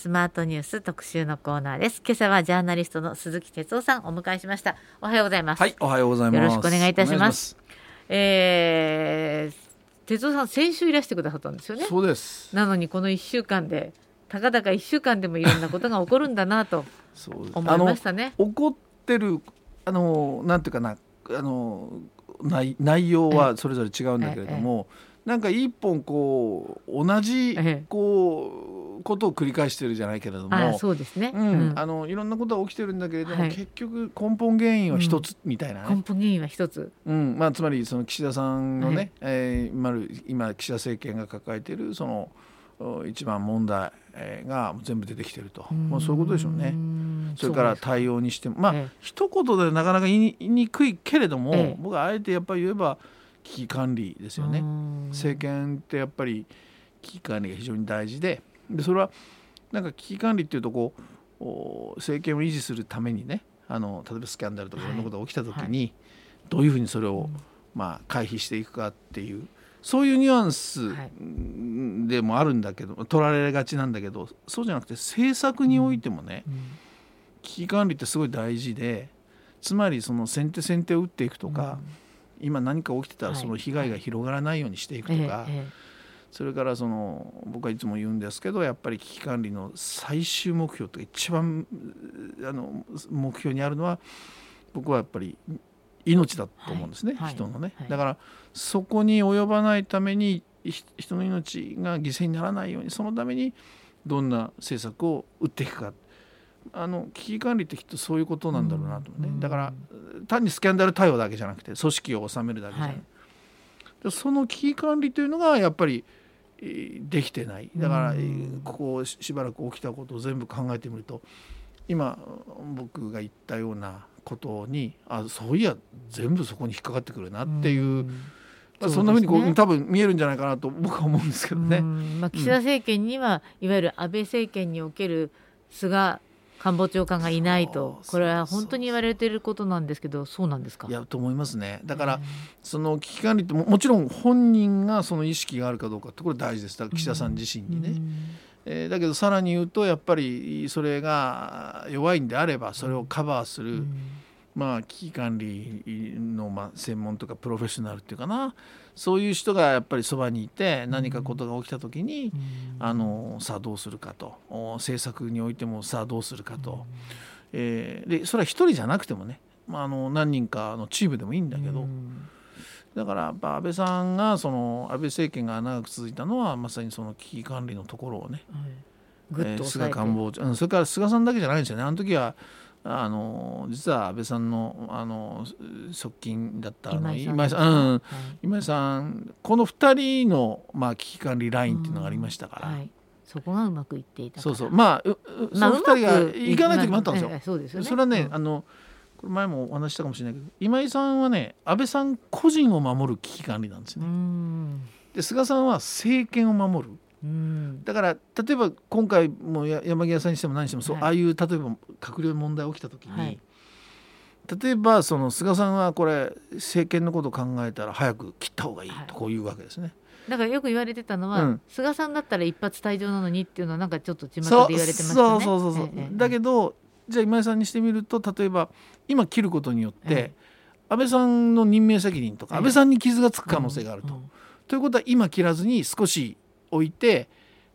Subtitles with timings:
[0.00, 2.00] スマートニュース特集のコーナーです。
[2.02, 4.76] 今朝はジャーナリストの鈴木哲夫さんお迎えしました。
[5.02, 5.60] おはようございます。
[5.60, 6.40] はいおはようございます。
[6.40, 7.54] よろしくお願いいたします。
[8.08, 11.84] えー、哲夫さん先週いらしてくださったんですよね。
[11.84, 12.56] そうです。
[12.56, 13.92] なのにこの1週間で
[14.30, 16.86] たかだか1週間でもいろんなことが起こるんだなと
[17.52, 18.32] 思いましたね。
[18.38, 18.74] 怒っ
[19.04, 19.42] てる
[19.84, 20.96] あのなんていうかな
[21.28, 21.92] あの
[22.40, 24.86] 内内容はそれぞれ違うんだけれども、
[25.26, 27.58] なんか一本こう同じ
[27.90, 37.36] こうことを繰り返してるじゃないけれどもそうですね、うんあのいろんなことが起きてるんだけれども、結局根本原因は一つみたいな、根本原因は一つ、うん。
[37.38, 39.94] まあ、つまりその岸田さんのね、はえ今
[40.26, 42.30] 今岸田政権が抱えているその
[43.06, 43.92] 一番問題
[44.46, 46.74] が全部出てきてると、まあ、そういうことでしょうね。
[47.36, 48.56] それから対応にしても。
[48.58, 52.98] まあ、ええ、一言でなかなか言いにくいけれども、え、僕はあえてやっぱり言えば
[53.44, 54.62] 危機管理ですよね。
[55.10, 56.46] 政権ってやっぱり
[57.02, 59.10] 危機管理が非常に大事ででそれは
[59.72, 60.94] なんか危機管理っていうとこ
[61.40, 61.44] う
[61.96, 64.88] 政権を維持するためにねあの例えばスキャンダルとかい。
[64.88, 65.92] ろんなことが起きた時に、はい、
[66.48, 67.30] どういうふうにそれを、
[67.74, 69.46] まあ、回避していくかっていう
[69.82, 70.94] そういうニュアンス
[72.08, 76.44] でもあるんだけど、取られがちなんだけどそうじゃなくて政策においてもね、
[77.40, 79.08] 危機管理ってすごい大事で
[79.62, 81.78] つまりその先手先手を打っていくとか、
[82.40, 85.46] うん、今何か起きてたらその被害が広がらないようにしていくとか、
[86.30, 91.66] それからその僕はいつも言うんですけどやっぱり危機管理の最終目標と一番
[92.44, 93.98] あの目標にあるのは
[94.72, 95.36] 僕はやっぱり
[96.04, 98.16] 命だと思うんですね、はい、人のね、はい、だから
[98.54, 103.52] そこに及ばないために人の命が犠牲にならないようにそのために
[104.06, 105.92] どんな政策を打っていくか。
[106.74, 109.72] あの危機管理ってきっとそういうことなんだろうなとね、うん、だから
[110.28, 112.96] 単にスキャンダル対応だけじゃなくて組織を治めるだけじゃない、
[114.02, 116.04] はい、その危機管理というのがやっぱり
[116.60, 118.14] できてないだから
[118.64, 121.22] ここしばらく起きたことを全部考えてみると
[121.88, 122.18] 今
[122.74, 125.76] 僕が言ったようなことにあそういや
[126.10, 127.82] 全部そこに引っかかってくるなっていう。
[127.82, 128.22] うん
[128.88, 131.82] そんなふうにこう、ね、多分見えるんじゃないかなと僕は思うんですけどね。
[131.82, 135.30] まあ、岸田政権には、うん、いわゆる安倍政権における
[135.68, 136.18] 菅
[136.62, 138.02] 官房長官がいないと。
[138.06, 140.88] これは本当に言われていることなんですけどそうなんですか？
[140.88, 141.80] いやと思いますね。
[141.84, 142.20] だから、
[142.62, 146.78] その危機管理ってももちろん本人がその意識があるかどうかってこれ大事です。
[146.78, 147.88] だから岸田さん自身にね。
[147.88, 148.14] うん。
[148.66, 153.94] えー、だけどさらに言うとやっぱりそれが弱いんであればそれをカバーする、うん。
[154.54, 155.84] まあ、危機管理
[156.18, 158.54] の、まあ、専門とかプロフェッショナルっていうかな
[159.00, 164.34] そういう人がやっぱりそばにいて何かことが起きた時に、うん、あのさあどうするかと。
[164.74, 166.80] 政策においてもさあどうするかと、うん、
[167.54, 171.80] えー、でそれは一人じゃなくてもね、まあ、あの何人かのチームでもいいんだけど。
[171.80, 172.28] うん。
[172.94, 179.42] だからやっぱ安倍さんがその安倍政権が長く続いたのはまさにその危機管理のところをね、はい。
[179.46, 181.84] えー、菅官房長それから菅さんだけじゃないんですよね。
[181.84, 182.34] あの時は
[182.82, 185.44] あの実は安倍さんのあの
[185.92, 188.02] 側近だった今井さん、うん、
[188.42, 192.68] 今井さんこの2人の、まあ、危機管理ラインっていうのがありましたから。
[192.68, 192.90] はい、
[193.24, 194.70] そこがうまくいっていたそうそう。
[194.70, 195.18] まあう、
[195.52, 197.40] まあ、その2人が行かない時もあったんですよ。
[197.44, 197.86] そうですよね。
[197.86, 198.64] それはね、うん、あの
[199.18, 204.06] これ前もお話したかもしれないけど今井さんはね安倍さん個人を守る危機管理なんですね。
[205.14, 206.94] で菅さんは政権を守る。
[207.84, 211.46] だから例えば今回も山際さんにしても何にしてもそう、はい、ああいう例えば
[212.00, 213.38] 閣僚問題起きた時に、はい、
[214.62, 219.92] 例えばその菅さんはこれ政権のことを考えたら早く切った方がいいとこういうわけですね。
[220.28, 225.14] だからよく言われてたのは、うん、菅さんだったら一発退場なのにっていうのはなんかちょっと巷で言われてましたね。
[225.14, 226.74] そうそうそうそう、ええ、だけど
[227.08, 228.70] じゃあ今井さんにしてみると例えば
[229.08, 230.32] 今切ることによって、え、
[230.88, 234.08] 安倍さんの任命責任とか、安倍さんに傷がつく可能性があると。
[234.08, 234.30] うんうん、
[234.68, 236.36] ということは今切らずに少し
[236.70, 237.28] 置いて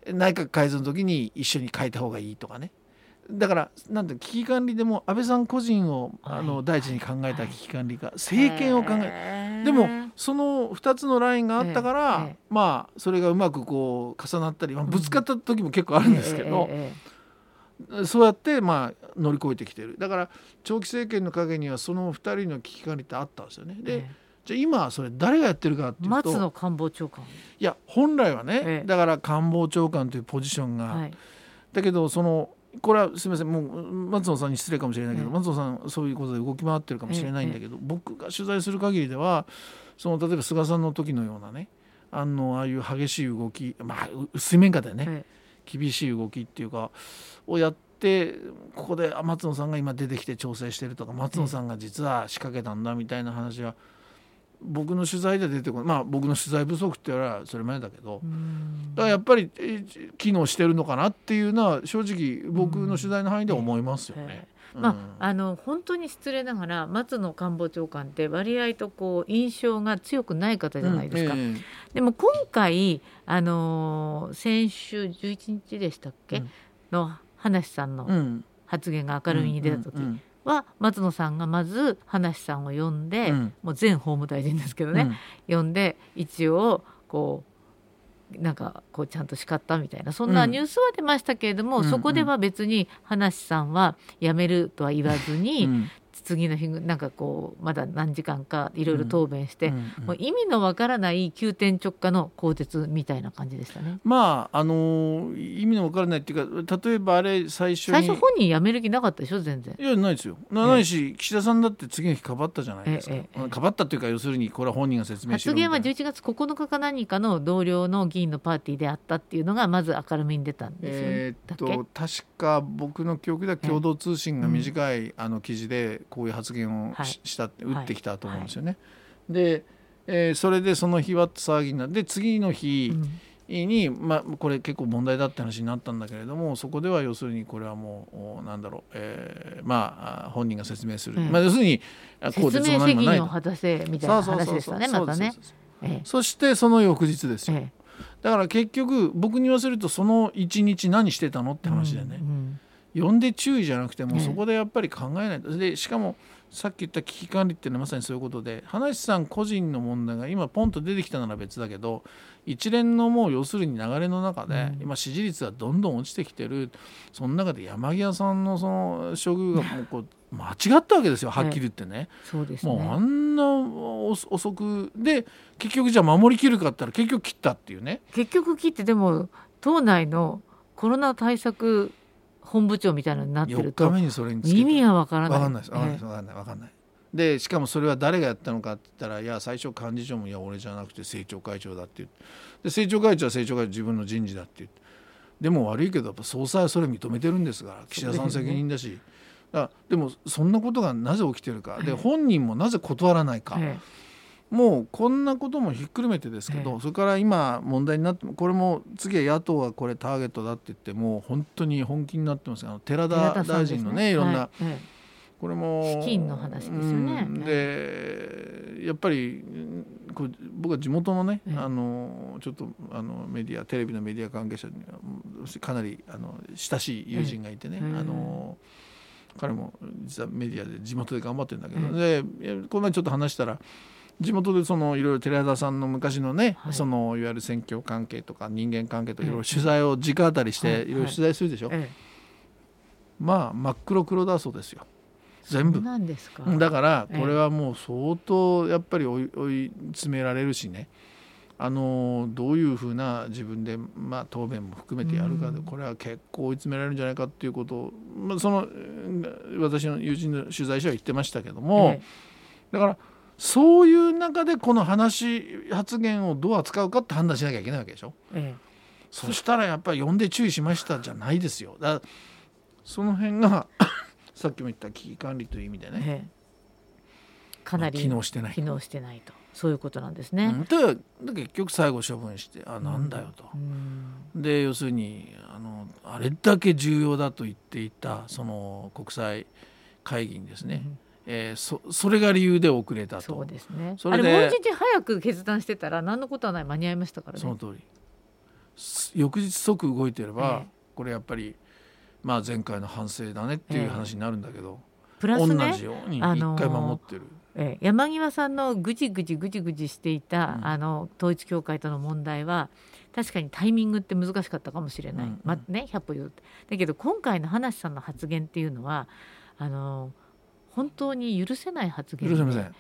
[0.08, 2.72] 内閣改造の時に一緒に変えた方がいいとかね。
[3.30, 16.70] だからなんて危機管理でも安倍さん個人をあの第一に考えた危機管理か、政権を考えでもその2つのラインがあったから、まあそれがうまくこう重なったり、まあ、ぶつかった時も結構あるんですけど、
[18.06, 19.96] そうやってまあ乗り越えてきてる。
[19.98, 20.30] だから
[20.64, 23.76] 長期政権の陰にはその2人の危機管理ってあったんですよね。
[23.82, 24.08] で、
[24.46, 27.26] じゃあ今それ誰がやってるかっていうと松野官房長官。
[27.60, 31.12] いや本来はね、ええ、だから官房長官というポジションが、はい、
[31.74, 32.50] だけどその
[32.82, 39.46] これはすみませんもう松野さんに失礼かもしれないけど、え、松野さんそういうことで動き回ってるかもしれないんだけど、僕が取材する限りでは
[39.98, 41.68] その例えば菅さんの時のようなね
[42.12, 45.26] あのああいう激しい動きまあ水面下でね、
[45.66, 46.92] 厳しい動きっていうか
[47.48, 48.36] をやって
[48.76, 53.74] ここで松野さんが今出てきて調整してるとか松野さんが実は仕掛けたんだみたいな話は。
[54.66, 55.88] 僕の取材では出てこない。
[55.88, 58.22] まあ僕の取材不足って言われそれ前だけど。
[58.24, 58.96] うん。
[58.96, 59.84] だからやっぱりえ
[60.18, 64.48] 機能してるのかなっていうのは正直僕の取材の範囲では思いますよね。
[64.74, 64.96] まうん。
[64.96, 71.34] あ、あの本当に失礼ながら松野官房長官って割合とこう印象が強くない方じゃないですか。
[71.34, 71.56] うん。
[71.56, 71.62] え
[71.94, 76.50] でも今回、あのー先週11日でしたっけ、うん。
[76.92, 79.96] の葉梨さんの発言が明るみに出た時。
[79.96, 83.54] うんは、松野さんがまず葉梨さんを呼んで、うん。
[83.64, 87.56] もう前法務大臣ですけどね、呼んで一応こう
[88.42, 90.52] なんかこうちゃんと叱ったみたいなそんなうん。
[90.52, 91.84] ニュースは出ましたけれども、うん。
[91.90, 95.90] そこでは別に葉梨さんは辞めるとは言わずうに、ん
[96.26, 104.00] 次の日なんかこうまだ何時間かいろいろ答弁して、うんうんもう意味のわからない急転直下の更迭みたいな感じでしたね。
[104.04, 109.76] まああのー意味のわからないっていうか例えばあれ最初に最初本人辞める気なかったでしょ全然。
[109.78, 110.38] いやないですよ。
[110.52, 113.50] ないし、岸田さんだって次の日かばったじゃないですか。
[113.50, 116.12] かばったっていうか要するにこれは本人が説明し発言はろみたいな。
[116.12, 121.08] 11月9日か何かの同僚の議員のパーティーであったっていうのがまず明るみに出たんですよね。
[121.08, 127.08] えーっと確か僕の記憶では共同通信が短い、あの記事でこういう発言をし,、はい。
[127.24, 128.78] したって打ってきたと思うんですよね。
[129.30, 129.66] で、
[130.08, 133.10] えーそれでその日は騒ぎになって次の日うん。
[133.48, 141.32] に、まあ、これ結構問題だって話になったんだけれどもそこでは要するにこれはもうおなんだろう、えーまああ本人が説明する、うん。
[141.32, 141.82] まあ、要するに
[142.22, 143.28] あ更説迭明責任をも何もないと。
[143.28, 145.34] 果たせみたいな話でしたねまたね。
[145.82, 146.02] ええ。
[146.06, 147.72] そしてその翌日ですよ、え
[148.22, 152.18] だから結局僕に言わせるとその一日何してたのってえ話でね。
[152.20, 152.35] う、ん
[152.98, 156.16] 呼んで注意じゃなくてもええそこでやっぱり考えないとでしかも
[156.50, 162.04] さっき言った危機管理っていうのはまさにそういうことで花石さん個人の問題が今ポンと出てきたなら別だけど
[162.46, 166.70] 一連のもう要するに流れの中で、うん今支持率がどんどん落ちてきてる
[167.12, 170.06] その中で山際さんのその処遇がもうこう
[170.36, 172.08] 間違ったわけですよはっきり言ってね。
[172.24, 173.06] そうですもうあね。
[173.06, 175.26] んな遅遅くで
[175.58, 178.02] 結局じゃあ守りきるかったら結局切ったっていうね。
[178.14, 179.28] 結局切ってでも
[179.60, 180.42] 党内の
[180.76, 181.92] コロナ対策
[182.56, 185.40] 本部長みたいなのになって4ると日目にそれにつけて意味はわからない。
[185.40, 185.72] わかんないです。
[185.72, 186.06] わかんないです。
[186.06, 186.36] わかんない。
[186.36, 186.70] わかんない。
[187.14, 192.26] でしかもそれは誰がやったのかって言ったらいや最初幹事長もいや俺じゃなくて政調会長だって言ってで
[192.66, 194.82] 政調会長は政調会長自分の人事だって言って
[195.40, 199.00] でも悪いけどやっぱ総裁はそれ認めてるんですから岸田さん責任だし
[199.54, 203.78] だからでもそんなことがなぜ起きてるかではい本人もなぜ断らないか、え
[204.56, 206.80] もうこんなこともひっくるめてですけど、ええ。
[206.80, 212.66] それから今問題になってこれも次は野党がこれターゲットだって言ってもう本当に本気になってます。
[212.66, 214.14] あの寺え田大臣のねい。
[214.14, 214.80] ろんな、はいえ。
[215.40, 217.28] これも資金の話ですよね。
[217.28, 217.42] うん。
[217.42, 221.58] でやっぱりうんこう僕は地元のね、ええ。
[221.58, 224.76] あのちょっとあのメディアテレビのメディア関係者に
[225.60, 228.00] かなりあの親しい友人がいてね、ええ。
[228.00, 228.58] あの
[229.38, 229.74] 彼も
[230.06, 232.24] 実はメディアで地元で頑張ってるんだけど、で
[232.70, 233.60] この前ちょっと話したら
[234.22, 236.74] 地元でそのいろいろ寺田さんの昔のね、はい。
[236.74, 240.86] そのいわゆる選挙関係とか人間関係とかいろいろ取材を直当たりしはい。
[240.86, 242.06] ていろいろ取材するでしょ、ええ
[243.20, 244.86] まあ真っ黒黒だそうですよ。
[245.44, 245.78] 全部。
[245.78, 246.44] そうなんですか。
[246.44, 247.20] だからええ。
[247.20, 250.88] これはもう相当やっぱり追い追い詰められるしね。
[251.58, 255.64] あのどういうふうな自分で、まあ、答弁も含めてやるかでうん。
[255.64, 259.24] これは結構追い詰められるんじゃないかっていうことを、まあ、そのうん
[259.62, 262.02] 私の友人の取材者は言ってましたけども、え。
[262.74, 262.98] だから
[263.38, 268.14] そういう中でこの話発言をどう扱うかって判断しなきゃいけないわけでしょ。
[268.34, 268.66] ええ。
[269.12, 271.78] そしたらやっぱり呼んで注意しましたじゃないですよ。
[271.80, 272.02] だ
[272.84, 273.68] その辺が
[274.36, 276.28] さっきも言った危機管理という意味でね、ええ。
[277.64, 278.54] かなり機能してない。
[278.54, 279.34] 機能してないと。
[279.54, 280.48] そういうことなんですね。
[280.48, 280.98] うん、で
[281.34, 284.42] 結局最後処分してあなんだよと、うん。
[284.42, 289.48] で要するにあのあれだけ重要だと言っていたその国際
[290.04, 290.84] 会議にですね、
[291.28, 293.22] えーそそれが理由で遅れたと。
[293.22, 293.96] そうですね。
[293.98, 297.42] それであれもう一日早く決断してたら何のことはない間に合いましたからね。
[297.42, 297.84] その通り。
[298.76, 300.68] す翌日即動いてれば、ええ。
[300.96, 301.56] これやっぱり、
[302.24, 304.80] まあ、前回の反省だねっていう話になるんだけど、
[305.20, 307.22] プラ同スねじように一あのー回守ってる、
[307.56, 310.68] ええ山際さんのぐじぐじぐじぐじしていた、うん。
[310.68, 312.70] あの統一教会との問題は
[313.16, 319.08] 確かにタイミングって難しかったかもしれない、うんまね、100歩言うとだけど今回の葉梨さんの発言っていうのは
[319.58, 320.12] あの
[320.76, 322.76] 本当に許せない発言で許せません。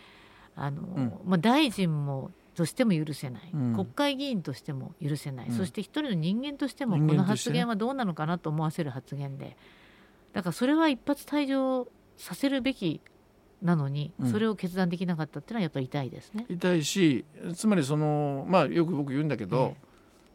[0.55, 1.19] あの、ん。
[1.25, 3.73] まあ、大臣もとしても許せない、うん。
[3.73, 5.55] 国会議員としても許せない、うん。
[5.55, 9.57] そして一人の人間としても人この発言はどうなのかなと思わせる発言で。
[10.33, 11.87] だからそれは一発退場
[12.17, 13.01] させるべき
[13.61, 14.31] なのに、うん。
[14.31, 16.45] それを決断できなかったっていうのはやっぱり痛いですね。
[16.49, 19.75] 痛いしつまりそのまあよく僕言うんだけど、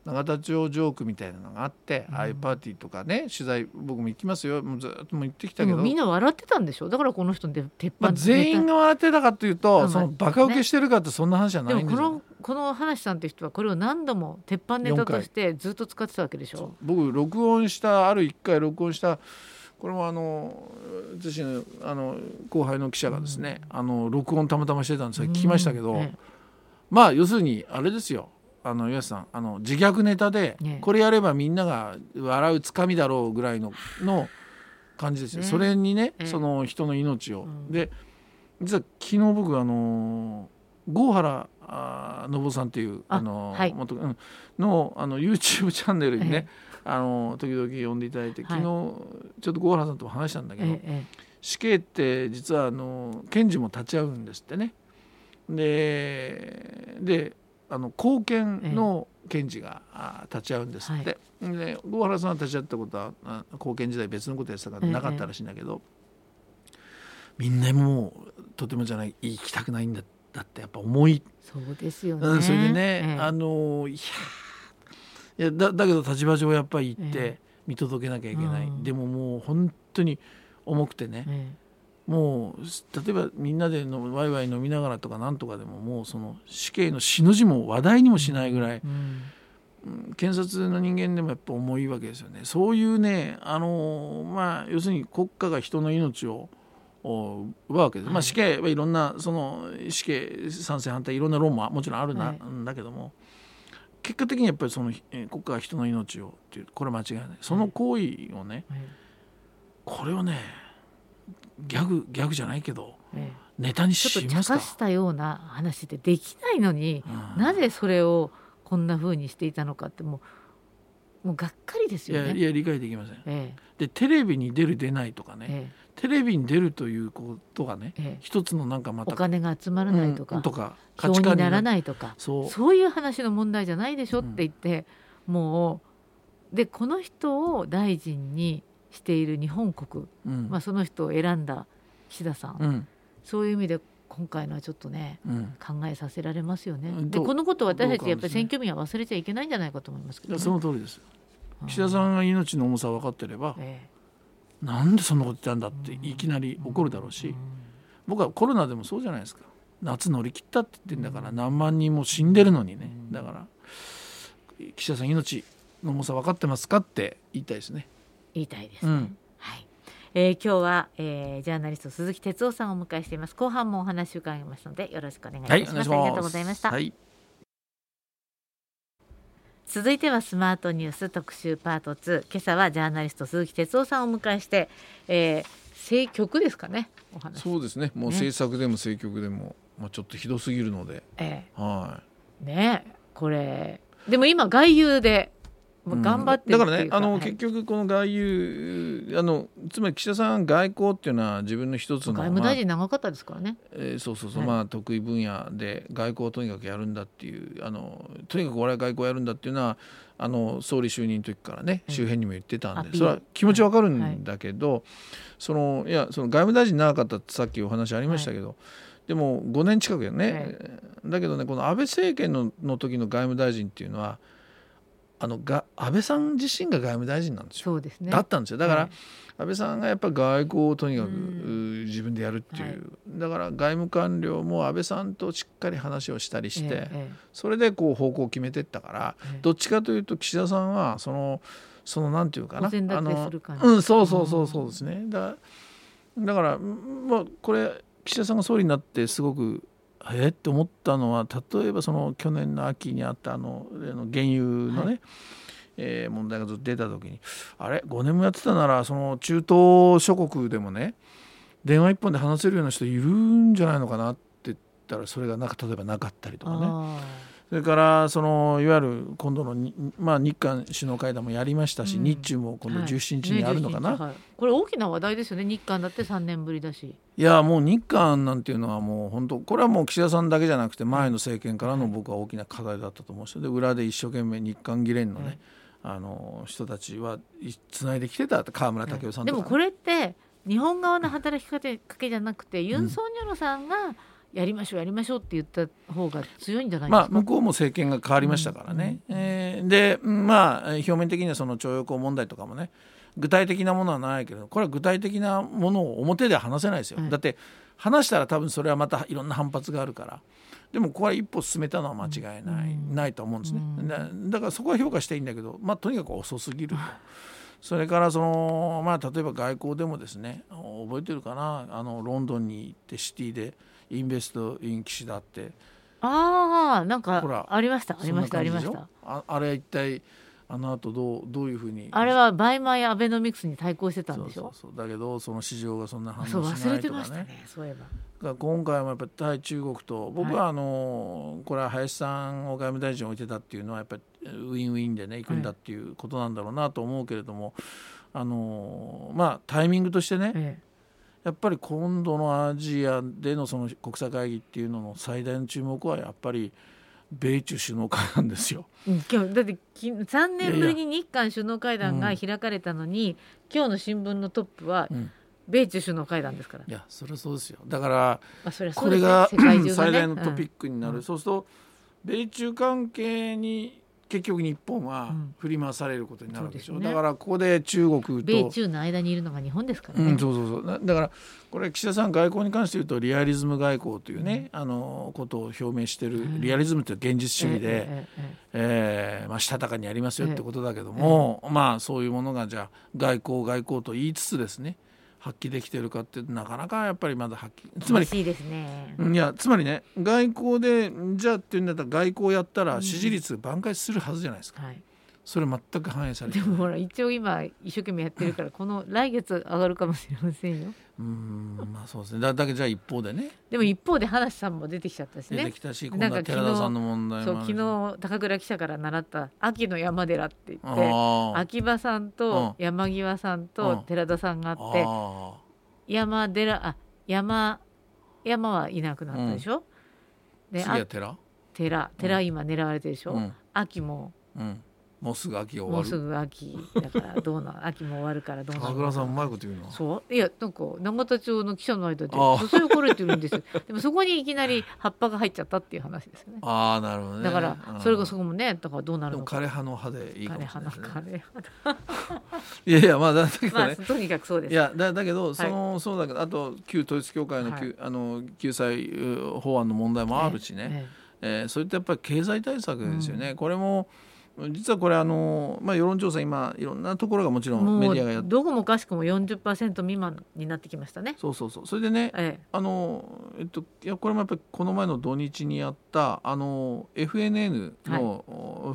[0.04, 4.62] 永田町ジョークみたいなのがあって、ああいうパーティーとかね取材僕も行きますよ。
[4.62, 5.76] もうずっともう行ってきたけど。
[5.76, 6.88] でもみんな笑ってたんでしょ？
[6.88, 16.74] だからこの人で鉄板まあ、全員が笑ってたかというと、まあそのバカ受けしてるかってそんな話じゃなでもこいんですよ、のこの話さんって人はこれを何度も鉄板ネタとしてずっと使ってたわけでしょ？
[16.80, 19.18] 僕録音したある1回録音した
[19.78, 20.70] これもあの
[21.18, 22.16] 私のあの
[22.48, 25.28] 後輩の記者がですね、あの録音たまたましてたんですよ。
[25.28, 26.14] 聞きましたけど、うんえ。
[26.90, 28.28] まあ要するにあれですよ
[28.62, 34.28] あの岩瀬さんあの自虐ネタで、ねこれやればみんなが笑うつかみだろうぐらいのの
[34.96, 35.46] 感じですよ、ね。
[35.46, 36.26] それにね、ええ。
[36.26, 37.72] その人の命を、うん。
[37.72, 37.90] で
[38.60, 40.50] 実は昨日僕あの
[40.86, 41.48] 郷原
[42.30, 43.72] 信夫さんっていうああの、はい。
[43.72, 44.16] 元うん
[44.58, 48.60] のあの YouTube チャンネルにね、えあの時々呼んでいただいてはい。
[48.60, 51.04] 昨日ちょっと郷原さんとも話したんだけど、ええ。
[51.40, 54.74] 死刑って実はあの検事も立ち会うんですってね。
[55.48, 57.32] でで
[57.70, 61.16] あの貢献の検事があ立ち会うんですって。
[61.40, 64.92] で郷原さんは立ち会ったことはあ貢献時代別のことやってたからええ。
[64.92, 65.80] なかったらしいんだけど、
[67.38, 73.20] みんなもうとてもじゃない行きたくないんだだってやっぱ思い、そうですよね、うん、それでね、ええ。
[73.20, 73.98] あのいや
[75.38, 78.82] いやだだけど立場上やっぱり行ってえ見届けなきゃいけない、うん。
[78.82, 80.18] でももう本当に
[80.66, 81.52] 重くてね、え
[82.10, 82.62] もう
[82.98, 88.90] 例えばみんなでのワイワイ飲みながらとかなんとかでももうその死刑の死の字も話題にもしないぐらいえ、うん。
[88.90, 89.22] うん
[90.16, 92.40] 検察の人間でもやっぱ重いわけですよね。
[92.42, 96.50] そういうねあのまあ要するに国家が人の命を
[97.04, 98.14] お奪うわけです、はい。
[98.14, 102.36] まあ死刑はいろんなその死刑賛成反対いろんな論ももちろんあるな、はい。
[102.44, 103.12] んだけども
[104.02, 107.38] 結果的にやっぱりそのえー国家が人の命をっていうこれは間違いない。
[107.40, 108.02] その行為
[108.34, 108.88] をねえ
[109.84, 110.40] これをね
[111.66, 113.50] ギャグギャグじゃないけどええ。
[113.58, 117.04] ネタにえちょっと茶しますか化したような話ってできないのに、
[117.36, 117.42] うん。
[117.42, 118.30] なぜそれを
[118.64, 120.20] こんな風にしていたのかっても
[121.24, 122.28] うもうがっかりですいよね。
[122.30, 123.22] やいや理解できません。
[123.26, 125.80] えでテレビに出る出ないとかね、ええ。
[125.96, 134.86] テレビに出るということがね一つのなんかまたお金が集まらないとか、うんとか票にならいないとかそうそういう話の問題じゃないでしょって言って、
[135.26, 135.82] も
[136.52, 140.48] うでこの人を大臣にしている日本国、うん。
[140.50, 141.66] まあ、その人を選んだ
[142.08, 142.88] 岸田さん、うん。
[143.24, 145.54] そういう意味で今回のはちょっとねうん。
[145.64, 146.92] 考えさせられますよね。
[147.08, 151.00] でこのことを私たちやっぱり選挙民は忘れちゃいけないんじゃないかと思いますけど、ね、その通りです。
[151.62, 151.68] うん。
[151.68, 153.86] 岸田さんが命の重さ分かってればえ
[154.62, 157.34] なんでそんなこと言ったんだっていきなりえ怒るだろうしん。
[158.06, 159.42] 僕はコロナでもそうじゃないですか。
[159.82, 162.90] 夏乗り切ったって言ってんだから何万人も死んでるのにね。
[162.92, 163.12] うん。
[163.12, 163.46] だから
[164.76, 165.44] 岸田さん命
[165.82, 167.86] の重さ分かってますかって言いたいですね
[168.34, 168.92] 言いたいですね。
[168.92, 169.16] うん。
[169.38, 169.66] はい。
[170.14, 173.34] えー今日は、えージャーナリスト鈴木哲夫さんをお迎えしています。
[173.36, 175.90] 後半もお話を伺いますのでよろしくお願いいたします。
[175.90, 176.70] ありがとうございました。
[176.70, 176.92] はい。
[179.66, 184.68] 続いてはスマートニュース特集パート2今朝はジャーナリスト鈴木哲夫さんをお迎えして、
[185.06, 187.40] えー、政局ですかねお話。
[187.40, 187.92] そうですね。
[187.94, 188.16] もうね。
[188.16, 192.84] 政策でも政局でも、まあ、ちょっとひどすぎるので、えはーね
[193.14, 193.80] これ。
[194.08, 195.30] でも今外遊で
[195.86, 197.20] 頑張ってるだからねあの、はい。
[197.20, 204.48] 結局この外遊あのつまり岸田さん外交っていうのは自分の一つの外務大臣長かったですからね、まあえーそうそうそう、はい。
[204.48, 209.78] まあ得意分野で外交をとにかくやるんだっていうあのとにかく俺は外交やるんだっていうのは
[210.18, 211.94] あの総理就任の時からねうん。
[211.94, 214.84] 周辺にも言ってたんで、それは気持ちわかるんだけど、
[215.38, 218.54] そのいやその外務大臣長かったってさっきお話ありましたけど、
[219.08, 221.10] でも5年近くよね、はい。
[221.10, 224.18] だけどねこの安倍政権のの時の外務大臣っていうのは
[225.22, 227.64] あのが安倍さん自身が外務大臣なんですよ。
[227.64, 228.10] そうですね。
[228.10, 228.56] だったんですよ。
[228.56, 228.90] だから、はい。
[229.36, 231.84] 安倍さんがやっぱり外交をとにかく、うん。
[231.84, 233.18] 自分でやるっていう、はい。
[233.18, 239.38] だから外務官僚も安倍さんとしっかり話をしたりして、ええそれでこう方向を決めてったからええ。
[239.42, 241.42] どっちかというと岸田さんはその
[241.84, 243.30] そのなんていうかなあの
[243.62, 245.04] うんそうそうそうそうですね。
[245.08, 245.36] だ
[246.18, 249.62] だからうんまあこれ岸田さんが総理になってすごく
[250.12, 253.66] えって思ったのは例えばその去年の秋にあったあの
[254.12, 254.42] 原油
[254.72, 254.98] のね、は
[255.76, 257.20] えー問題がずっと出た時に
[257.58, 260.94] あれ？5年もやってたならその中東諸国でもね
[261.64, 266.58] 電話一本で話せるような人いるんじゃないのかなって言ったらそれがなんか例えばなかったりとかね。
[266.62, 267.00] あ
[267.50, 272.04] それからそのいわゆる今度のに、まあ、日韓首脳会談もやりましたし、うん。
[272.04, 272.88] 日中も今度はい。
[272.88, 274.14] 17日にあるのかな、ね17はい。
[274.36, 275.44] これ大きな話題ですよね。
[275.44, 276.94] 日韓だって3年ぶりだし。
[277.16, 283.40] いやもう日韓なんていうのはもう本当これはもう岸田さんだけじゃなくて前の政権からの僕は大きな課題だったと思うんですよ。
[283.40, 285.38] で裏で一生懸命日韓議連のね、はい。
[285.82, 289.36] あの人たちはいつないできてた河村武雄さんとか。
[289.36, 290.14] ね、でもこれって
[290.46, 293.94] 日本側の働きかけじゃなくて、ユン・ソンニョルさんが
[294.32, 299.16] やりましょうやりましょうって言った方が強いんじゃないですか、まあ向こうも政権が変わりましたからね、うん。
[299.16, 302.70] えーーでまあ表面的にはその徴用工問題とかもね
[303.16, 307.36] 具体的なものはないけどこれは具体的なものを表では話せないですよ、うんだって
[307.76, 310.20] 話したら多分それはまたいろんな反発があるから。
[310.70, 312.94] でもここは一歩進めたのは間違いない、うん。
[312.94, 313.88] ないと思うんですね、うん。
[313.88, 316.76] だだからそこは評価していいんだけど、まあ、とにかく遅すぎる。
[316.76, 316.82] と。
[317.60, 321.66] それからその、まあ、例えば外交でもですね覚えてるかな？
[321.70, 323.54] あのロンドンに行ってシティで
[323.90, 325.52] Invest in 岸田って。
[326.00, 328.88] ああなんほらかありましたありましたありました。
[329.04, 330.00] ああれは一体
[330.48, 331.88] あの後どうどういうふうに？
[331.90, 334.42] あれは buy my アベノミクスに対抗してたんでしょ？
[334.42, 334.76] そうそうそう。
[334.76, 338.30] だけどその市場がそんな反応しそう忘れてないとかねましたねそういえば。
[338.30, 347.54] が今回もやっぱり対中国と僕はあの、これは林さんを外務大臣を置いてたっていうのはやっぱりウィンウィンでね行くんだっていうことなんだろうなと思うけれども、
[348.12, 350.58] あのまあタイミングとしてねえ
[351.24, 356.52] やっぱり今度のアジアでのその国際会議っていうのの最大の注目はやっぱり
[357.12, 358.66] 米中首脳会なんですよ。
[358.86, 363.16] えうん今日だってき3年ぶりに日韓首脳会談が開かれたのに
[363.52, 365.10] 今日の新聞のトップはうん。
[365.48, 367.58] 米中首脳会談ですから、いやそれはそうですよ。
[367.66, 368.90] だからまあ、それはそうね。
[368.90, 369.28] これが、
[369.64, 371.46] ね、最大のトピックになる、うんそうすると
[372.04, 373.79] 米中関係に
[374.10, 375.34] 結局日本はうん。
[375.38, 376.94] 振り回されることになるわけでしょ、そうですね。
[376.94, 380.66] だからここで中国と米中の間にいるのが日本ですからね、うん、そうそうそう。
[380.66, 381.10] だだから
[381.50, 386.40] これ岸田さん外交に関して言うとリアリズム外交というね、あのことを表明してる、うん。
[386.40, 388.08] リアリズムって現実主義で、ええ
[388.52, 394.76] ええーまあ、したたかにやりますよってことだけども、まあそういうものがじゃあ外交外交と言いつつですね
[395.20, 404.80] 発揮できてるかってなかなかやっぱりまだ発揮えつまりいですね、いやつまりね外交でじゃあっていうんだったら外交やったら支持率挽回するはずじゃないですか、はい、
[405.30, 410.72] それ全く反映されてでもほら一応今一生懸命やってるからこの来月上がるかもしれませんよ。
[410.98, 412.20] うーんまあそうですね。
[412.20, 413.30] だだけどじゃあ一方でね。
[413.48, 420.92] でも一方で話さんも出てきちゃったし出てねきたし、なんか今度は寺田さんの問題そうもある昨し日高倉記者から習った秋の山寺って言って
[421.36, 423.48] 秋葉さんと山際さんうん。
[423.50, 425.34] と寺田さんがあってあ
[425.86, 427.60] 山寺あ山
[428.24, 431.16] 山はいなくなったでしょ、ーであ次は寺？
[431.54, 431.90] 寺。
[431.96, 433.32] 寺今狙われてるでしょ、うん。
[433.54, 434.60] 秋もうん
[435.00, 440.14] もうすぐ秋が終もうすわるぐ秋だからどうな秋も終わるからどうな高倉さんうまいこと言うなそう。
[440.14, 443.42] いやなんか永田町の記者の間でああ女性怒られてるんですよ。
[443.66, 446.38] でもそこにいきなり葉っぱが入っちゃったっていう話ですよね。
[446.42, 447.24] ああなるほどね。
[447.24, 447.80] だからうん。
[447.80, 449.38] それがそこもねだからどうなるのか。
[449.38, 451.24] 枯葉の葉でいいか枯もしれないね。
[451.64, 451.80] 葉の枯
[452.14, 452.30] 葉。
[452.66, 454.52] いやいやまあだだけどね、まあとにかくそうです。
[454.52, 457.74] いやだだけどその、そうだけどあと旧統一教会の,、はい。
[457.80, 460.88] あの救済う法案の問題もあるしね、
[461.22, 461.44] ええ。
[461.46, 463.88] ーそれってやっぱり経済対策ですよね、これも
[464.50, 468.26] 実はこれあの、まあ、世論調査今いろんなところがもちえろんメもディアがやって。
[468.26, 471.14] うどこもかしくも40%未満になってきましたね。
[471.18, 471.66] そうそうそう。
[471.66, 473.04] それでねえあの
[473.38, 478.24] えっといやこれもやっぱりこの前の土日にやったあの FNN の、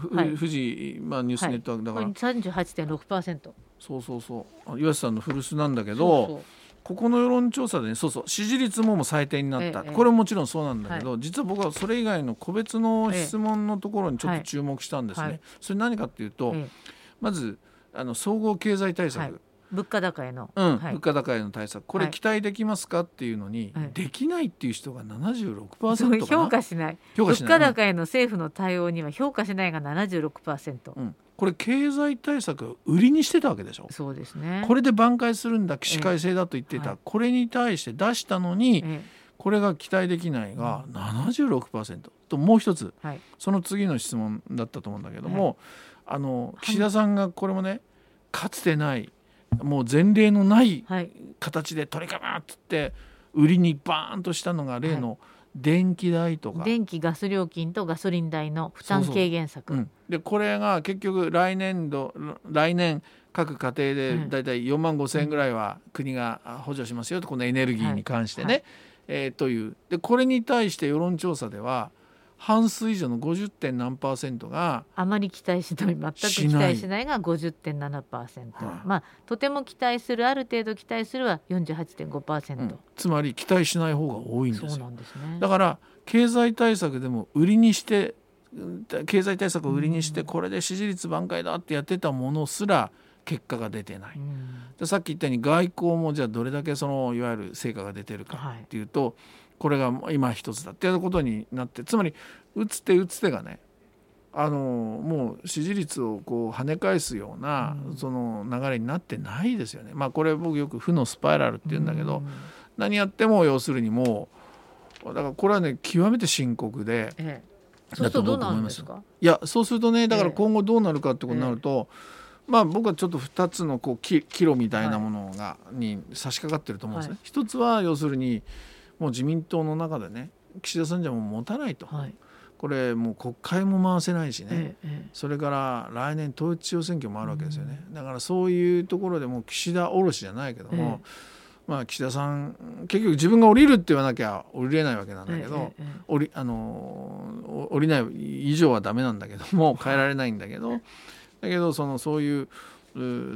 [0.01, 0.35] ふはい。
[0.35, 3.49] フジ、まあ、ニュースネットワークだから、えこれ38.6%
[3.79, 4.71] そうそうそう。
[4.71, 6.43] あ岩瀬さんの古巣なんだけどそうそう
[6.85, 15.23] ここの世論調査でねそうそう支持率ももう最低になった、ええこれももちろんそうなんだけど、実は僕はそれ以外の個別の質問のところにちょっと注目したんですね。
[15.23, 15.31] はい。
[15.33, 16.69] はいそれ何かっていうと、ええ。
[17.19, 17.57] まず
[17.91, 19.33] あの総合経済対策、はい。
[19.71, 20.93] 物価高への、うんはい。
[20.93, 21.83] 物価高への対策。
[21.85, 22.11] これはい。
[22.11, 23.91] 期待できますかっていうのに、はい。
[23.91, 26.25] できないっていう人がそう76%かな？
[26.27, 26.97] 評価しない。
[27.15, 33.87] 評価しない物価高への政府の対応には評価しないが76%、うんうんこれ経済対策を売りにしてたわけでしょ。
[33.91, 34.63] そうですね。
[34.67, 39.01] これで挽回するんだ起死回生だと言ってた、はいこれに対して出したのに、え
[39.37, 43.19] これが期待できないが76%ともう一つえはい。
[43.37, 45.57] その次の質問だったと思うんだけども、
[46.05, 47.81] あの岸田さんがこれもね
[48.31, 49.11] かつてない
[49.61, 51.11] もう前例のないはい。
[51.39, 52.93] 形で取り組むっつって
[53.33, 55.19] 売りにバーンとしたのが例の
[55.55, 56.63] 電気代とか。
[56.63, 59.73] 電気ガス料金とガソリン代の負担軽減策。
[59.73, 62.13] うん、でこれが結局来年度
[62.51, 64.29] 来年各家庭でうん。
[64.29, 68.45] だいたい4万5千円ぐらいは国があ補助しますよとこのエネルギーに関してね。
[68.45, 68.63] はいはい。
[69.07, 69.75] えーという。
[69.89, 71.91] でこれに対して世論調査では
[72.37, 73.49] 半数以上の 50.
[73.49, 76.71] 点何パーセントがあまり期待しない全く期しない。
[76.73, 78.87] 待しないが50.7%、はい。
[78.87, 82.79] まあとても期待するある程度期待するは48.5%、うん。
[82.95, 85.39] つまり期待しない方が多いんですそうよなんですね。
[85.39, 88.15] だから経済対策でも売りにして
[88.55, 92.91] うん経済対策を売りにしてこれで支持率挽回だってやってたものすら
[93.25, 94.17] 結果が出てない。
[94.17, 94.59] うん。
[94.77, 99.15] でさっき言ったように外交もじゃあどれだけそのいわゆる成果が出てるかはいっていうと、
[99.59, 102.13] これが今一つだっていうことになってつまり
[102.55, 103.59] 打つ手打つ手がね
[104.37, 107.97] あのもう支持率をこう跳ね返すようなうん。
[107.97, 109.91] その流れになってないですよね。
[109.93, 112.27] まあこれ僕よく負のスパイラルって言うんだけど、うん。
[112.75, 114.27] 何やっても要するにも
[115.05, 117.41] うだからこれはね極めて深刻でえ
[117.93, 119.01] そうするとどうなるんですか？
[119.21, 121.87] いやそうするとねだから今後どうなるかってことになると、
[122.47, 127.13] えー、まあ僕はちょっと2つのこう岐路みたいなものが、はい、に差し掛かってると思うんですね。
[127.13, 128.43] はい、一つは要するに
[128.99, 130.29] もう自民党の中でね
[130.61, 132.13] 岸田さんじゃもう持たないと、はい、
[132.57, 145.73] これもう国会も回せないしね、ええ、それから来年統一地方選挙もあるわけですよね、うん、だからそういうところでも岸田おろしじゃないけども、え、まあ、岸田さん結局自分が降りるって言わなきゃ降りれないわけなんだけど、
[146.07, 150.79] 降りあの降りない以上はダメなんだけども変えられないんだけど。
[151.41, 152.47] だけどそのそういう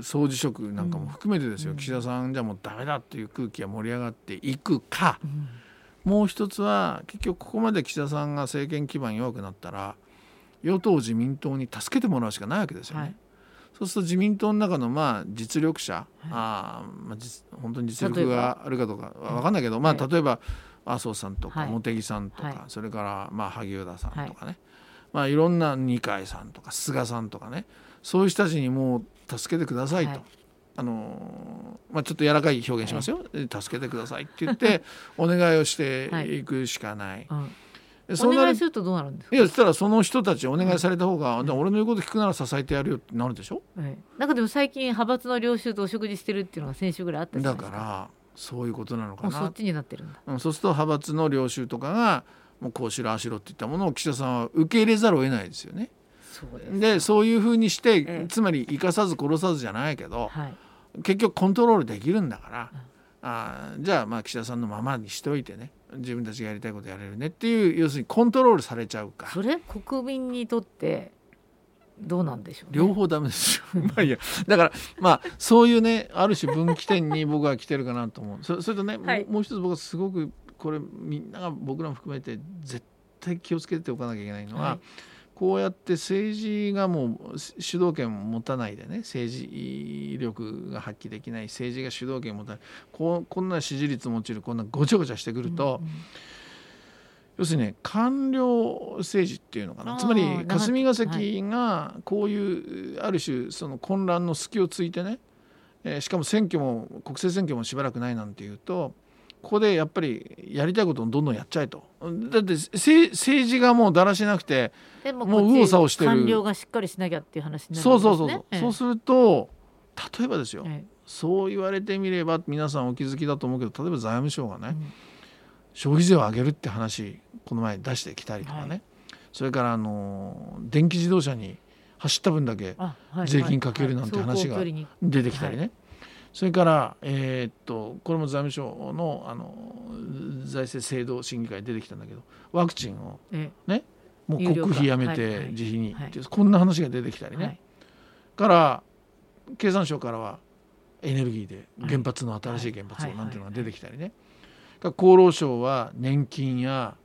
[0.01, 5.19] 総辞職なんかも含めてですよ、うん、岸田さんじゃもうダメだっていう空気が盛り上がっていくか。
[5.23, 5.49] うん。
[6.09, 9.95] もう一つは結局ここまで岸田さんが政権基盤弱くなったら
[10.63, 13.01] 与党自民党に助けてもらうしかないわけですよね。
[13.01, 13.15] はい、
[13.77, 17.17] そうすると自民党の中のまあ実力者、はい、あまあ、
[17.61, 20.39] 本当に実力があるかどうか分かんないけど、まあ、例えば
[20.85, 24.57] 麻生さんとか茂木さんとか、それからまあ萩生田さんとかね、
[25.11, 27.65] まあ、いろんな二階さんとか菅さんとかね。
[28.01, 29.05] そういう人たちにもう
[29.37, 30.21] 助けてくださいと。
[30.75, 34.81] あのまあ、ちょっと柔らかい表現しますよ、はい、助けてくださいって言って
[35.17, 37.25] お願いをしていくしかない。
[37.27, 37.43] はい
[38.07, 39.35] うん、そお願いするとどうなるんですか？
[39.35, 47.77] いやそしたらその人たちお願いされた方が、うん、俺の言うこと聞くなら支えてやるよってなるでしょ、はい、なんかでも最近派閥の領袖とお食事してるっていうのが先週ぐらいあったじゃないですか。
[47.77, 49.31] だからそういうことなのかな。
[49.31, 52.23] そっちになってるんだ、うん、そうすると派閥の領袖とかが
[52.61, 55.91] もうこうしろああしろっていったものを岸田さんは受け入れざるを得ないですよね。
[56.39, 60.53] そうでそういうふうにして、ええ、つまり生かさず殺さずじゃないけど、はい。
[61.03, 62.71] 結局コントロールできるんだから、
[63.21, 69.27] あじゃあまあ岸田さんのままにしておいてね自分たちがやりたいことやれるねっていう要するにコントロールされちゃうか。
[69.27, 71.11] それ国民にとって
[71.99, 73.63] どうなんでしょう、ね、両方ダメですよ。
[73.83, 78.43] まあいいやだからまあそういうねある種分岐点に僕は来てるかなと思う。
[78.43, 82.83] そそれとね、はい、もう一つ僕はすごくこれみんなが僕らも含めて絶
[83.19, 84.79] 対気をつけておかなきゃいけないのは、はい
[85.39, 92.59] こうやって政治がもう主導権を持たないでね政治力が発揮できない政治が主導権を持たない
[92.91, 95.91] ここんな支持率も落ちるこんなごちゃごちゃしてくると、うんうん、
[97.37, 105.19] 要するにね官僚政治っていうのかなつまり霞が関がこういう、ある種その混乱の隙をついてね、
[105.85, 108.93] えー、しかも選挙も国政選挙もしばらくないなんていうと。
[109.41, 111.83] ここでやっぱりやりたいことをどんどんやっちゃえと。
[112.01, 114.71] だって政治がもうだらしなくて
[115.13, 116.09] もう右往左往してる。
[116.09, 119.49] 官僚がしっかりしなきゃっていう話になる、ね、そうそうそうそう、ええ、そうすると
[120.17, 124.93] 例えばですよ、え、そう言われてみれば皆さんお気づきだと思うけど例えば財務省がね、うん、
[125.73, 128.81] 消費税を上げるって話この前出してきたりとかね、はい、
[129.31, 131.57] それからあの電気自動車に
[131.97, 132.75] 走った分だけ
[133.25, 134.57] 税金かけるなんて話が
[135.01, 135.71] 出てきたりね、
[136.39, 139.53] それから、えー、っとこれも財務省のあの
[140.45, 142.21] 財政制度審議会出てきたんだけど
[142.53, 143.19] ワクチンを
[143.67, 143.83] ね、
[144.25, 147.59] もう国費やめて自費に、はいはい、こんな話が出てきたりね、はい、
[148.37, 148.83] から
[149.57, 150.39] 経産省からは
[151.01, 154.13] エネルギーで原発の新しい原発をなんていうのが出てきたりね、
[154.81, 156.95] 厚労省は年金や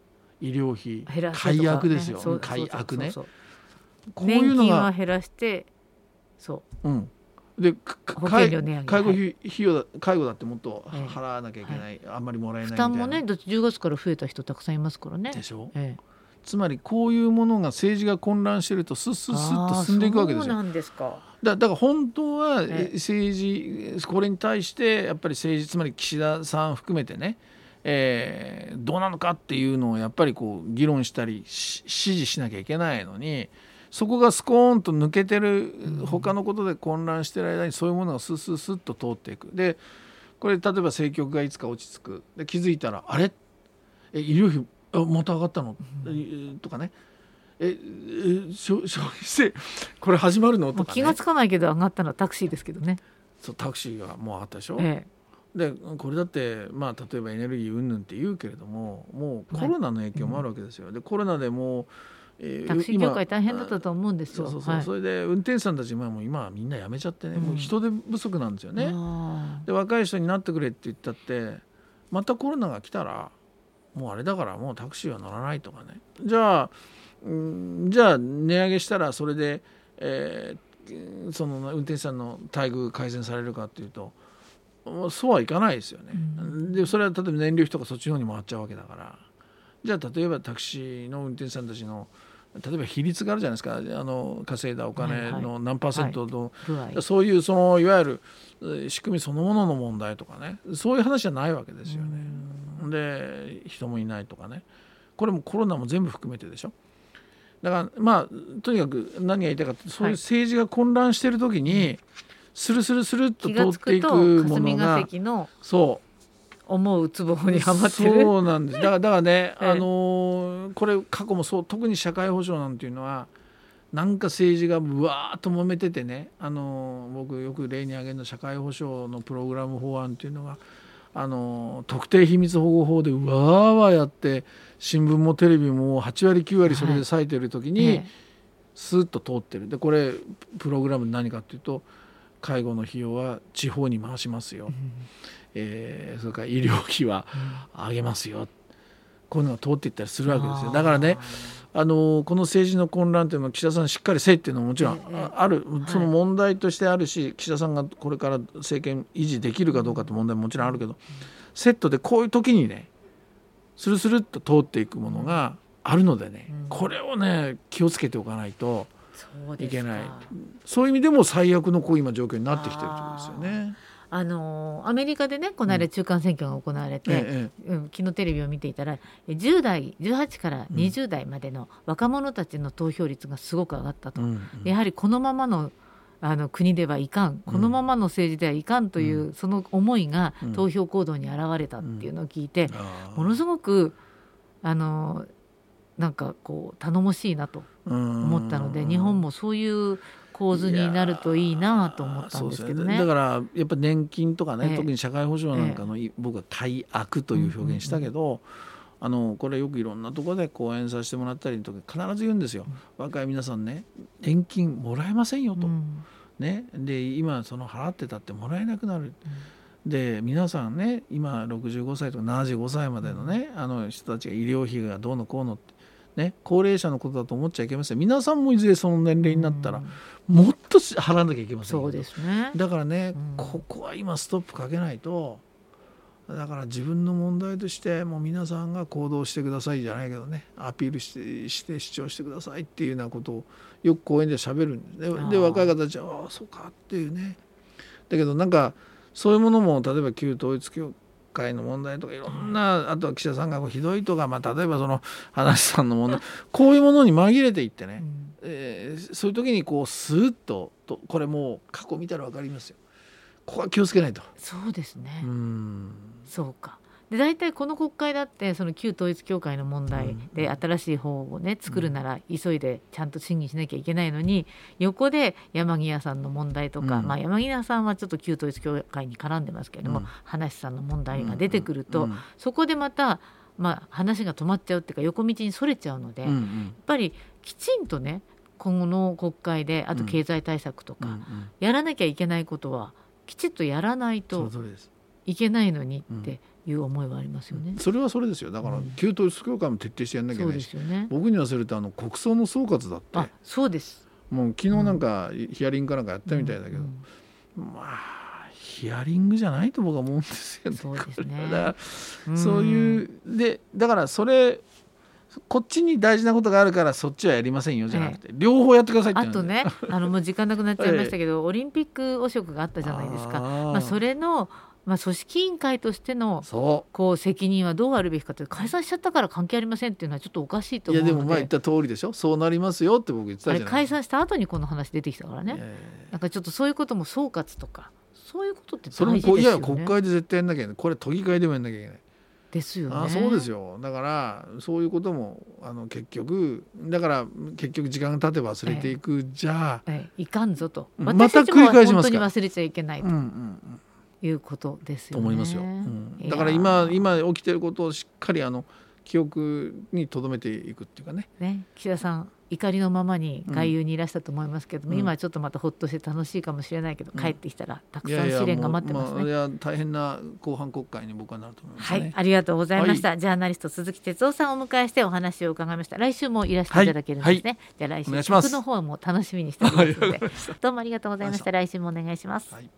[0.40, 3.10] 医療費解約ですよ、ね、解約ね。
[4.14, 5.66] こういうのが減らして
[6.38, 7.10] そう、うん、
[7.58, 7.74] で
[8.84, 12.88] 介護費用だ介護だってもっと払わなきゃいけない、あんまりもらえないみたいな。
[12.88, 15.30] 負担もねだって10月から増えた人たくさんいますからね。
[15.32, 16.02] でしょ、ええ、
[16.44, 20.54] つまりこういうものが政治が混乱してるとスッスッスッと進んでいくわけですよ。
[20.54, 21.20] なんですか。
[21.42, 27.38] だだから本当は政治これに対してやっぱり政治つまり岸田さん含めてね
[27.84, 31.84] えー、どうなのかっていうのをやっぱりこう議論したり支
[32.16, 33.50] 持しなきゃいけないのに
[33.94, 35.72] そこがスコーンと抜けてる
[36.06, 39.50] 他のことで混乱してる間にそういうものがスッスッスッと通っていく。
[39.52, 39.78] で
[40.40, 42.22] これ例えば政局がいつか落ち着く。
[42.36, 43.30] で気づいたらあれ？
[44.12, 45.76] え医療費あまた上がったの、
[46.06, 46.90] うん、とかね。
[47.60, 47.76] え
[48.52, 48.88] 消費
[49.22, 49.54] 税
[50.00, 50.72] これ始まるの？
[50.72, 52.96] とか、ね、気が付かないけど上がったのはタクシーですけどね。
[53.40, 55.06] そうタクシーがもうあったでしょ、え
[55.54, 61.86] え、でこれだってまあ例えばエネルギー云々って言うけれどももうコロナの影響もあるわけですよ、はい、でコロナでもう
[62.38, 64.46] えー、タクシー業界大変だったと思うんですよ。
[64.46, 68.92] そうそうそう、はい、それで運転手さんたちも今はみんな辞めちゃってね、うん、もう人手不足なんですよね。
[69.66, 71.58] で若い人になってくれって言ったって
[72.10, 73.30] またコロナが来たら
[73.94, 76.70] もうあれだからもうタクシーは乗らないとかねじゃあ、
[77.24, 79.62] うん、じゃあ値上げしたらそれで、
[79.98, 84.12] えー、その運転手さんの待遇改善されるかっていうと
[85.10, 86.12] そうはいかないですよね。
[86.12, 89.18] うん、でそれは例えば燃料費とかそっちの方に回っちゃうわけだから。
[89.84, 92.08] じゃあ例えばタクシーの運転手さんたちの
[92.54, 93.76] 例えば比率があるじゃないですか。
[93.76, 96.94] あの稼いだお金の何パーセントの、はい。
[96.94, 98.20] はい、そういうそのいわゆ
[98.62, 100.58] る仕組みそのものの問題とかね。
[100.74, 102.20] そういう話じゃないわけですよね。
[102.90, 104.62] で人もいないとかね。
[105.16, 106.72] これもコロナも全部含めてでしょ。
[107.62, 111.98] だからまあとにかく何が言いたいかってそういう政治が混乱してる時に、
[112.52, 114.06] スルスルスルっと通っていく
[114.44, 115.04] ものが
[115.60, 116.13] そう
[116.66, 118.22] 思うツボにはまってる？
[118.22, 118.78] そうなんです。
[118.78, 123.26] だからだからね、 あのー、これ過去もそう特に社会保障なんていうのは
[123.92, 130.58] なんか政治がぶわーっと揉めててね、あのー、僕よく例に挙げるの社会保障のプログラム法案っていうのが
[131.14, 134.44] あの特定秘密保護法でうわーわーやって
[134.78, 138.02] 新聞もテレビも8割9割それで割いてる時に、
[138.74, 139.68] スーッと通ってる。
[139.68, 140.12] でこれ
[140.58, 141.82] プログラム何かっていうと
[142.44, 144.92] 介護の費用は地方に回しますよ、うん、
[145.54, 147.26] えー、それから医療費は
[147.76, 148.48] 上げますよ、うん、
[149.28, 150.72] こういうのが通っていったりするわけですよ。
[150.72, 151.18] だからね
[151.76, 155.00] あのこの政治の混乱というのは岸田さんしっかりせいっていうのはもちろん
[155.34, 160.96] ある、その問題としてあるし、岸田さんがこれから政権維持できるかどうかって問題ももちろんあるけど
[161.52, 162.88] セットでこういう時にね
[163.76, 168.86] スルスルっと通っていくものがあるのでね、これをね気をつけておかないと
[169.58, 170.02] いけない。
[170.64, 173.76] そういう意味でも最悪のこう今状況になってきてるということですよね。
[174.14, 185.72] あのアメリカでねこの間中間選挙が行われて、うんうん、昨日テレビを見ていたら10代18から20代までの若者たちの投票率がすごく上がったと、うんうん、やはりこのままの
[186.20, 187.42] あの国ではいかん。
[187.44, 192.70] このままの政治ではいかんという、その思いが投票行動に現れたっていうのを聞いて、
[193.14, 193.92] ものすごく
[194.62, 195.26] あの
[195.98, 199.98] なんかこう頼もしいなと思ったので日本もそういう
[200.34, 208.40] 構図になるといいなと思ったんですけどね、ね、だからやっぱ年金とかね、え特に社会保障なんかの、え、僕は改悪という表現したけど、うんうんうん
[209.04, 212.64] あのこれよくいろんなところで講演させてもらったりとか必ず言うんですよ、
[212.98, 213.84] うん、若い皆さんね
[214.22, 216.02] 年金もらえませんよと、うん、
[216.38, 219.12] ね、で今その払ってたってもらえなくなる、
[219.84, 225.73] うん、で皆さんね今65歳とか75歳までのねあの人たちが医療費がどうのこうのって
[226.16, 227.98] ね、高齢者のことだと思っちゃいけません。
[227.98, 229.82] 皆さんもいずれその年齢になったら、
[230.28, 235.38] もっと払わなきゃいけませんそうです、ね、だからね、うん、ここは今ストップかけないと
[236.28, 243.44] だから自分の問題としてもう皆さんが行動してくださいじゃないけどねアピールしてして主張してくださいっていうようなことを
[243.82, 247.36] よく講演でしゃべるんですねで若い方たちはああそうかっていうね。
[248.08, 248.72] だけどなんか
[249.12, 250.92] そういうものも例えば旧統一教
[251.34, 256.20] 会の問題とかいろんなあとは岸田さんがひどいとか、まあ、例えばその話さんの問題
[256.52, 262.76] こういうものに紛れていってね、うん、えー、そういう時にこうスーッととこれもう過去見たら分かりますよ。
[263.46, 264.22] ここは気をつけないと。
[264.38, 265.22] そうですね。
[265.24, 265.92] うん
[266.24, 266.78] そうか。
[267.14, 274.46] で大体この国会だってその旧統一教会の問題で新しい法をね作るなら急いでちゃんと審議しなきゃいけないのに
[274.80, 283.20] 横で山際さんの問題とか、まあ、山際さんはちょっと旧統一教会に絡んでますけれども、葉梨さんの問題が出てくると、そこでまた
[283.56, 286.32] まあ、話が止まっちゃうっていうか横道にそれちゃうので、やっ
[286.86, 288.22] ぱりきちんとね
[288.58, 291.20] 今後の国会であと経済対策とか、
[291.60, 292.92] やらなきゃいけないことは
[293.26, 294.50] きちっとやらないと
[295.26, 297.74] いけないのにっていう思いはありますよね。
[297.78, 298.50] それはそれですよ。
[298.50, 303.30] だから、旧統一教会も徹底してやんなきゃいけないし、ね、僕に言わせるとあの国葬の総括だって。
[303.42, 304.06] そうです。
[304.30, 306.84] もう昨日なんか、ヒアリングかなんかやったみたいだけど、うん
[307.58, 310.76] うん、まあヒアリングじゃないと僕は思うんですよね。
[310.76, 311.48] そうですね。
[311.50, 311.76] だか
[312.26, 314.60] らそういうでだからそれ
[315.48, 323.40] こっちに大事なことがあるからそっちはやりませんよじゃなくて、ええ、両方やってくださいってあとねあのもう時間なくなっちゃいましたけど、 え、オリンピック汚職があったじゃないですか。
[323.40, 324.48] まあ、それの
[324.86, 326.42] まあ、組織委員会としての
[326.92, 331.12] こう責任はどうあるべきかという解散しちゃったから関係ありませんっていうのはちょっとおかしいと思うので。
[331.12, 339.20] いやでもまあ言った通りでしょそうなりますよって僕言ってたじゃ解散した後にこの話出てきたからね、えー、なんかちょっとそういうことも総括とかそういうことって大事ですよね。
[339.20, 340.76] それもいや国会で絶対やんなきゃいけない。
[340.76, 342.00] これ都議会でもやんなきゃいけない。
[342.50, 342.96] ですよね。
[342.96, 343.78] あそうですよ。
[343.80, 350.88] だからそういうこともあの結局だから結局時間が経てば忘れていく、えじゃあ、ええ、いかんぞと。
[350.96, 353.08] また繰り返します本当に忘れちゃいけないと。
[353.08, 353.80] うんうんうん
[354.26, 355.20] いうことですよね。
[355.20, 355.62] 思いますよ。
[355.62, 358.64] うん、だから今今起きてることをしっかりあの
[359.04, 361.28] 記憶に留めていくっていうかね。
[361.38, 369.24] ね岸田さん怒りのままに外遊にいらしたと思いますけども、うん、今はちょっとまたほっとして楽しいかもしれないけど、うん、帰ってきたらたくさん試練が待ってますね。
[369.24, 375.98] いや大変な後半国会に僕はなると思います、ね、はい、ありがとうございました、はい、ジャーナリスト鈴木哲夫さんをお迎えしてお話を伺いました。
[375.98, 377.50] 来週もいらしていただけるんですね。
[377.50, 380.20] はい、じゃあ来週曲の方も楽しみにしておりますので、
[380.60, 381.50] どうもありがとうございました。
[381.50, 382.54] 来週もお願いします。
[382.54, 382.70] はい